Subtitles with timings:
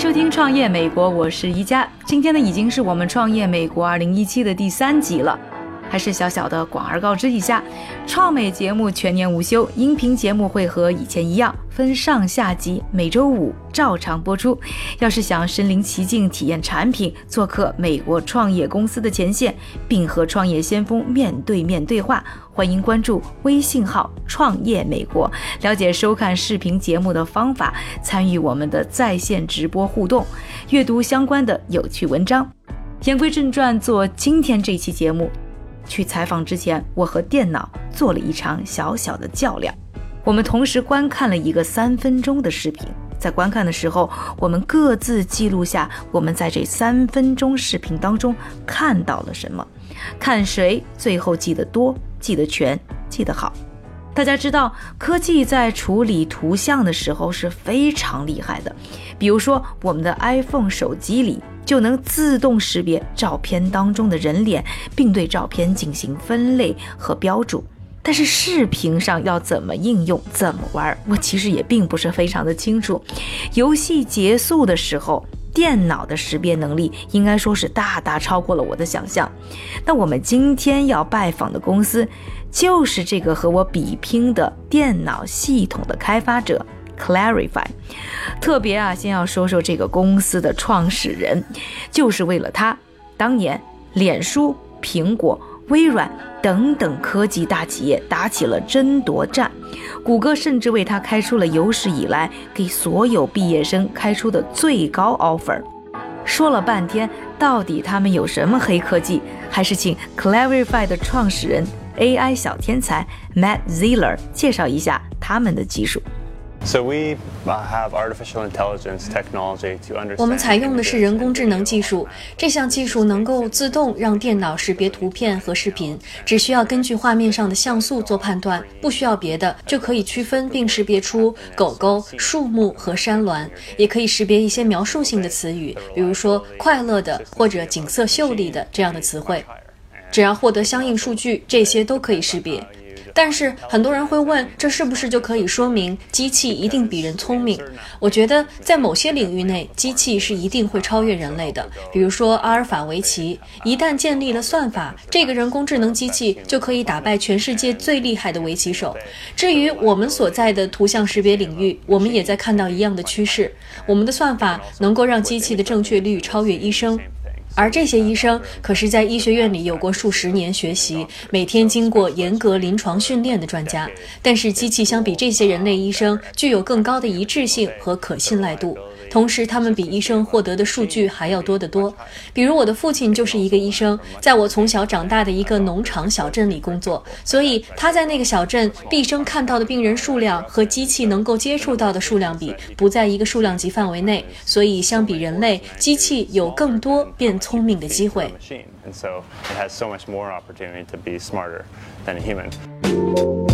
[0.00, 1.86] 收听《创业美国》，我是宜家。
[2.06, 5.38] 今天呢，已经是我们《创业美国》二零一七的第三集了。
[5.90, 7.62] 还是小小的广而告之一下，
[8.06, 14.58] 创美节目全年无休，音频节目会和以前一样分上下集，每周五照常播出。
[15.00, 19.54] 要是想身临其境体验产品，做客美国创业公司的前线，
[19.86, 22.24] 并和创业先锋面对面对话，
[22.60, 27.72] 欢迎关注微信号“创业美国”，了解收看视频节目的方法，
[28.02, 30.26] 参与我们的在线直播互动，
[30.68, 32.46] 阅读相关的有趣文章。
[33.04, 35.30] 言归正传，做今天这期节目。
[35.86, 39.74] 去采访之前，我和电脑做了一场小小的较量。
[40.22, 42.86] 我们同时观看了一个三分钟的视频，
[43.18, 49.66] 在观看的时候，我们各自记录下我们在这三分钟视频当中看到了什么，
[50.18, 53.52] 看谁最后记得多、记得全、记得好。
[54.14, 58.74] 大家知道，科技在处理图像的时候是非常厉害的，
[59.18, 61.42] 比如说我们的 iPhone 手机里。
[61.62, 64.64] 就能自动识别照片当中的人脸，
[64.96, 67.62] 并对照片进行分类和标注。
[68.02, 73.00] 但是视频上要怎么应用、怎么玩，我其实也并不是非常的清楚。
[73.54, 79.30] 游戏结束的时候，电脑的识别能力应该说是大大超过了我的想象。
[79.84, 82.06] 那我们今天要拜访的公司，
[82.50, 86.64] 就是这个和我比拼的电脑系统的开发者。
[86.98, 87.64] Clarify，
[88.42, 91.42] 特别啊，先要说说这个公司的创始人，
[91.90, 92.76] 就是为了他，
[93.16, 93.58] 当年
[93.94, 96.10] 脸书、苹果、微软
[96.42, 99.50] 等等科技大企业打起了争夺战，
[100.04, 105.60] 谷歌甚至为他开出了有史以来给所有毕业生开出的最高 offer。
[106.24, 109.20] 说了半天，到底他们有什么黑科技？
[109.50, 111.64] 还是请 Clarify 的创始人
[111.98, 116.00] AI 小天才 Matt Zeller 介绍一下他们的技术。
[116.62, 117.16] So we
[117.46, 120.16] have artificial intelligence technology to understand.
[120.18, 122.06] 我们采用的是人工智能技术，
[122.36, 139.44] 这项技术能够自动让电脑识别图片和视频，只需要根据画面上的像素做判断，不需要别的，就可以区分并识别出狗狗、树木和山峦，也可以识别一些描述性的词语，比如说快乐的或者景色秀丽的这样的词汇。
[140.12, 142.64] 只要获得相应数据，这些都可以识别。
[143.14, 147.58] 但是很多人会问，这是不是就可以说明机器一定比人聪明？
[147.98, 151.68] 我觉得在某些领域内，机器是一定会超越人类的。
[151.92, 158.96] 比如说阿尔法围棋，一旦建立了算法，这个人工智能机器就可以打败全世界最厉害的围棋手。
[159.36, 163.52] 至于我们所在的图像识别领域，我们也在看到一样的趋势，
[163.86, 166.98] 我们的算法能够让机器的正确率超越医生。
[167.54, 173.90] 而这些医生可是在医学院里有过数十年学习，每天经过严格临床训练的专家。
[174.22, 178.78] 但是机器相比这些人类医生，具有更高的一致性和可信赖度。
[179.10, 181.92] 同时，他们比医生获得的数据还要多得多。
[182.32, 194.24] 比如，我的父亲就是一个医生，在我从小长大的一个农场小镇里工作，所以他在那个小镇毕生看到的病人数量和机器能够接触到的数量比，不在一个数量级范围内。
[194.46, 198.32] 所以，相比人类，机器有更多变聪明的机会。
[198.86, 201.64] And so it has so much more opportunity to be smarter
[202.06, 203.49] than a human.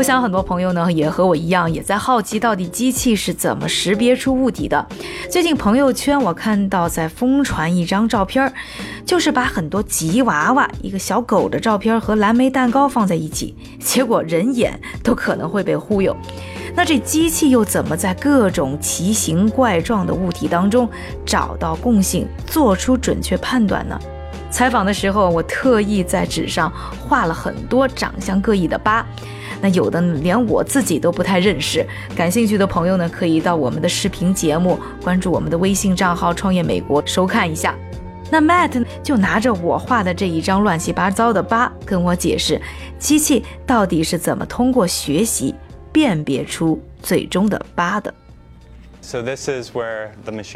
[0.00, 4.86] 我想很多朋友呢也和我一样，也在好奇到底机器是怎么识别出物体的。
[5.28, 8.50] 最近朋友圈我看到在疯传一张照片，
[9.04, 16.16] 就是把很多吉娃娃、一个小狗的照片和蓝莓蛋糕放在一起，结果人眼都可能会被忽悠。
[16.74, 20.88] 那这机器又怎么在各种奇形怪状的物体当中
[21.26, 24.00] 找到共性，做出准确判断呢？
[24.50, 29.04] 采访的时候，我特意在纸上画了很多长相各异的疤。
[29.62, 31.86] 那有的连我自己都不太认识。
[32.16, 37.74] 感兴趣的朋友呢，可以到我们的视频节目，关注我们的微信账号“创业美国”收看一下。
[38.30, 42.60] 那 Matt 就拿着我画的这一张乱七八糟的疤，跟我解释
[42.98, 45.54] 机器到底是怎么通过学习
[45.92, 48.14] 辨别出最终的疤的。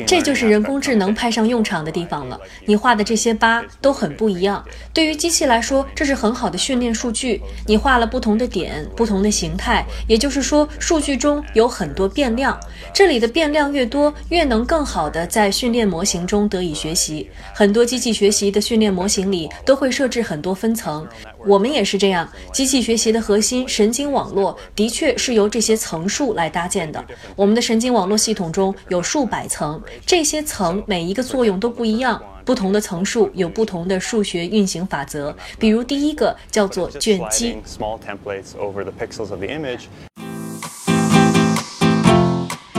[0.06, 2.38] 这就是人工智能派上用场的地方了。
[2.67, 7.41] 你画的这些疤都很不一样，对于机器来说，这是很好的训练数据。
[7.67, 12.58] 你画了不同的点，不同的形态，也就是说，数据中有很多变量。
[12.93, 17.29] 这里的变量越多，越能更好的在训练模型中得以学习。
[17.55, 21.06] 很多机器学习的训练模型里都会设置很多分层，
[21.46, 22.29] 我们也是这样。
[22.52, 27.05] 机器学习的核心神经网络的确是由这些层数来搭建的。
[27.37, 32.20] 我们的神经网络系统中有数百层，这些层每一个作用都不一样。
[32.44, 39.85] 不同的层数有不同的数学运行法则，比如第一个叫做卷积 sliding，small templates over the pixels of the image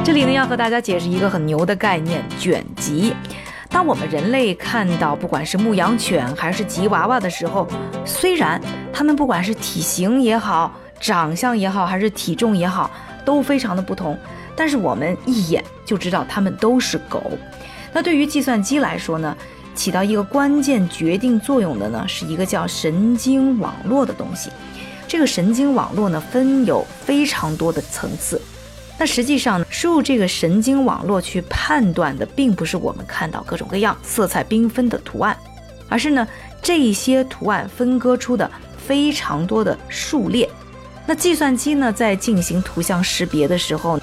[0.03, 3.11] 这里呢要和大家解释一个很牛的概念——卷积。
[3.75, 7.67] 当我们人类看到不管是牧羊犬还是吉娃娃的时候，
[8.05, 8.59] 虽然
[8.93, 12.89] 它们不管是体型也好、长相也好，还是体重也好，
[13.25, 14.17] 都非常的不同，
[14.55, 17.21] 但是我们一眼就知道它们都是狗。
[17.91, 19.35] 那对于计算机来说呢，
[19.75, 24.49] 起到一个关键决定作用的呢，是一个叫神经网络的东西。
[25.05, 28.41] 这个神经网络呢，分有非常多的层次。
[28.97, 35.35] 那实际上呢，输入这个神经网络去判断的，并不是我们看到各种各样、色彩缤纷的图案，
[35.89, 36.25] 而是呢
[36.61, 40.49] 这些图案分割出的非常多的数列。
[41.05, 43.99] 那计算机呢，在进行图像识别的时候，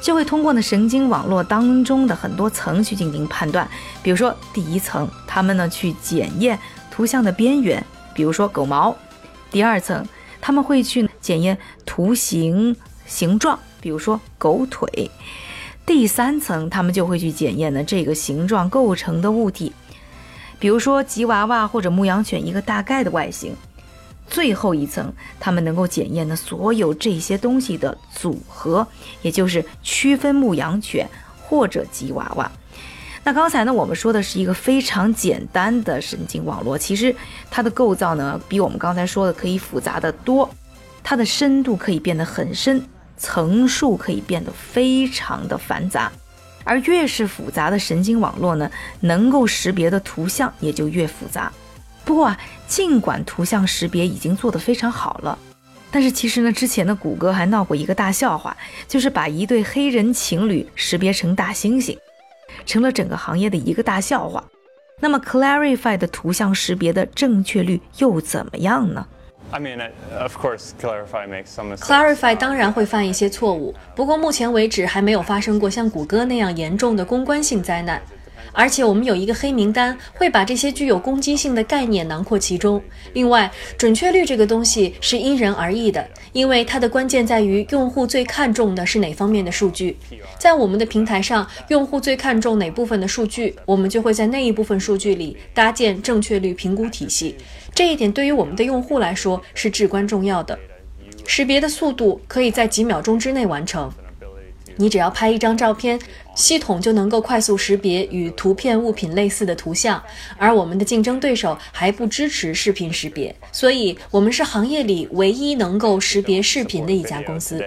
[0.00, 3.66] 就会通过呢神经网络当中的很多层去进行判断。
[4.02, 6.58] 比如说第一层，他们呢去检验
[6.90, 8.94] 图像的边缘，比如说狗毛；
[9.50, 10.06] 第二层，
[10.40, 11.56] 他们会去检验
[11.86, 12.76] 图形
[13.06, 14.88] 形状，比如说狗腿；
[15.84, 19.74] 第三层，他们就会去检验呢这个形状构成的物体，
[20.58, 23.54] 比如说吉娃娃或者牧羊犬一个大概的外形。
[24.26, 28.86] 最后一层，他们能够检验呢所有这些东西的组合，
[29.20, 31.06] 也就是区分牧羊犬
[31.42, 32.50] 或者吉娃娃。
[33.22, 37.14] 那刚才呢，我们说的是一个非常简单的神经网络，其实
[37.50, 40.48] 它的构造呢，比我们刚才说的可以复杂的多，
[41.02, 42.82] 它的深度可以变得很深，
[43.16, 46.10] 层数可以变得非常的繁杂，
[46.64, 48.70] 而越是复杂的神经网络呢，
[49.00, 51.52] 能够识别的图像也就越复杂。
[52.04, 55.38] 不过啊，尽管图像识别已经做得非常好了，
[55.90, 58.56] 但是其实呢，之前的谷歌还闹过一个大笑话，
[58.86, 61.96] 就是把一对黑人情侣识别成大猩猩，
[62.66, 64.44] 成了整个行业的一个大笑话。
[65.00, 69.06] 那么 Clarify 的图像识别的正确率又怎么样呢？
[69.54, 69.80] I mean,
[70.18, 71.86] of course, Clarify makes some mistakes.
[71.86, 78.02] Clarify 当然会犯一些错误，不过目前为止还没有发生过像谷歌那样严重的公关性灾难。
[78.52, 82.82] 而且我们有一个黑名单，会把这些具有攻击性的概念囊括其中。
[83.12, 89.96] 另外，准确率这个东西是因人而异的，因为它的关键在于用户最看重的是哪方面的数据。
[90.38, 97.34] 在我们的平台上，用户最看重哪部分的数据，我们就会在那一部分数据里搭建正确率评估体系。
[97.74, 100.58] 这一点对于我们的用户来说是至关重要的。
[101.26, 103.90] 识别的速度可以在几秒钟之内完成。
[104.76, 105.98] 你只要拍一张照片，
[106.34, 110.02] 系统就能够快速识别与图片物品类似的图像，
[110.36, 117.64] 而我们的竞争对手还不支持视频识别，所以我们是行业里唯一能够识别视频的一家公司。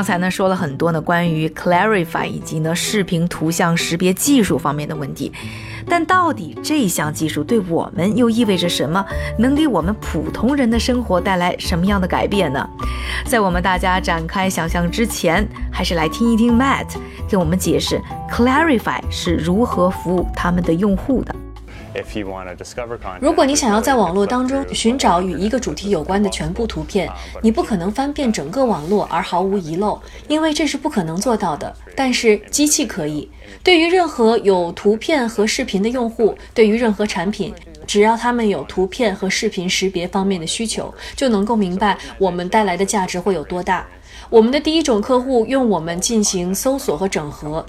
[0.00, 5.30] 刚才呢说了很多呢关于 Clarify 以及呢视频图像识别技术方面的问题，
[5.86, 9.04] 但到底这项技术对我们又意味着什么？
[9.38, 12.66] 能给我们普通人的生活带来什么样的改变呢？
[13.26, 16.86] 在我们大家展开想象之前，还是来听一听 Matt
[17.28, 18.00] 给我们解释
[18.32, 21.36] Clarify 是如何服务他们的用户的。
[23.20, 27.10] 如果你想要在网络当中寻找与一个主题有关的全部图片，
[27.42, 31.74] 你不可能翻遍整个网络而毫无遗漏，因为这是不可能做到的。
[31.96, 33.28] 但是机器可以。
[33.62, 37.52] 对于任何有图片和视频的用户，对于任何产品，
[37.86, 43.86] 只要他们有图片和视频识别方面的需求，就能够明白我们带来的价值会有多大。
[44.30, 47.66] 我们的第一种客户用我们进行搜索和整合。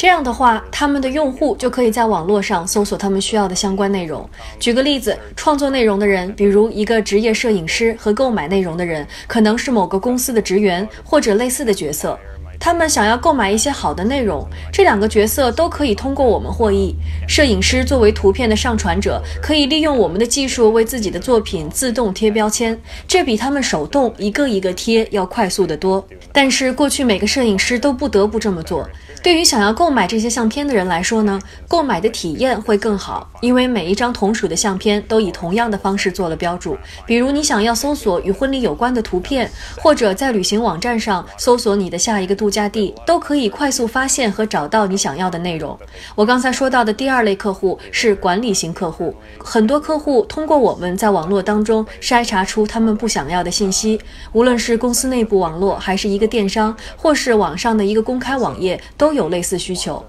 [0.00, 4.26] 这样的话，他们的用户就可以在网络上搜索他们需要的相关内容。
[4.58, 12.18] 举个例子，创作内容的人，比如一个职业摄影师和购买内容的人，可能是某个公司的职员或者类似的角色。
[12.58, 16.94] 他们想要购买一些好的内容，这两个角色都可以通过我们获益。
[17.28, 26.02] 摄影师作为图片的上传者，可以利用我们的技术为自己的作品自动贴标签，这比他们手动一个一个贴要快速得多。
[26.32, 28.88] 但是过去每个摄影师都不得不这么做。
[29.22, 36.74] 对于想要购买这些相片的人来说呢，购买的体验会更好，因为每一张同属的相片都以同样的方式做了标注。
[37.04, 45.78] 比如你想要搜索与婚礼有关的图片，或者在旅行网站上搜索你的下一个度假地，都可以快速发现和找到你想要的内容。
[46.14, 54.00] 我刚才说到的第二类客户是管理型客户，很多客户通过我们在网络当中筛查出他们不想要的信息，
[54.32, 60.04] 无论是公司内部网络，还是一个电商，或是网上的一个公开网页，都都有类似需求。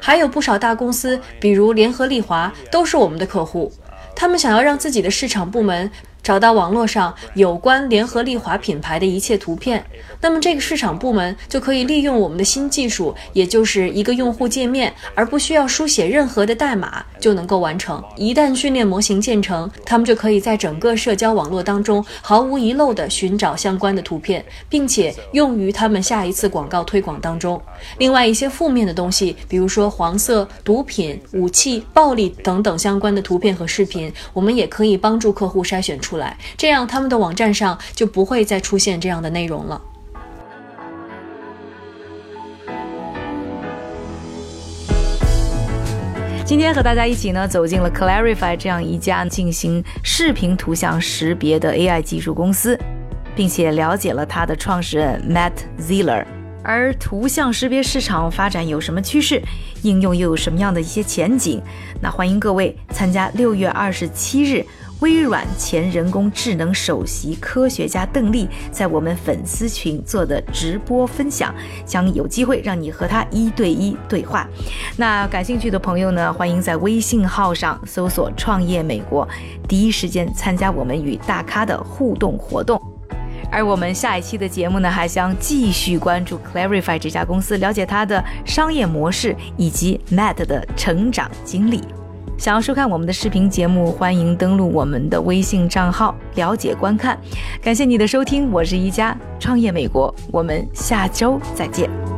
[0.00, 3.72] 还有不少大公司，比如联合利华，都是我们的客户。
[4.14, 5.90] 他们想要让自己的市场部门。
[6.24, 9.84] 找到网络上有关联合利华品牌的一切图片，
[10.22, 18.02] 那么这个市场部门就可以利用我们的新技术，也就是一个用户界面，而不需要书写任何的代码就能够完成。
[18.16, 27.60] 一旦训练模型建成，他们就可以在整个社交网络当中毫无遗漏地寻找相关的图片，并且用于他们下一次广告推广当中。
[27.98, 36.13] 另外一些负面的东西，比如说黄色、毒品、武器、暴力等等相关的图片和视频，我们也可以帮助客户筛选出。
[36.14, 39.80] 出来，这样他们的网站上就不会再出现这样的内容了。
[46.44, 52.78] 今天和大家一起呢，走进了 Clarify 这样一家进行视频图像识别的 AI 技术公司，
[53.34, 56.24] 并且了解了它的创始人 Matt Zeller。
[56.62, 59.42] 而图像识别市场发展有什么趋势，
[59.82, 61.60] 应用又有什么样的一些前景？
[62.00, 64.64] 那欢迎各位参加六月二十七日。
[65.00, 74.48] 微软前人工智能首席科学家邓丽在我们粉丝群做的直播分享，将有机会让你和他一对一对话。
[74.96, 79.28] 那感兴趣的朋友呢，欢迎在微信号上搜索“创业美国”，
[79.68, 82.80] 第一时间参加我们与大咖的互动活动。
[83.50, 91.82] 而我们下一期的节目呢，还将继续关注 Clarify 这家公司，了解它的商业模式以及 Matt 的成长经历。
[92.36, 97.18] 想要收看我们的视频节目，欢迎登录我们的微信账号了解观看。
[97.62, 102.13] 感谢你的收听，我是一加创业美国，我们下周再见。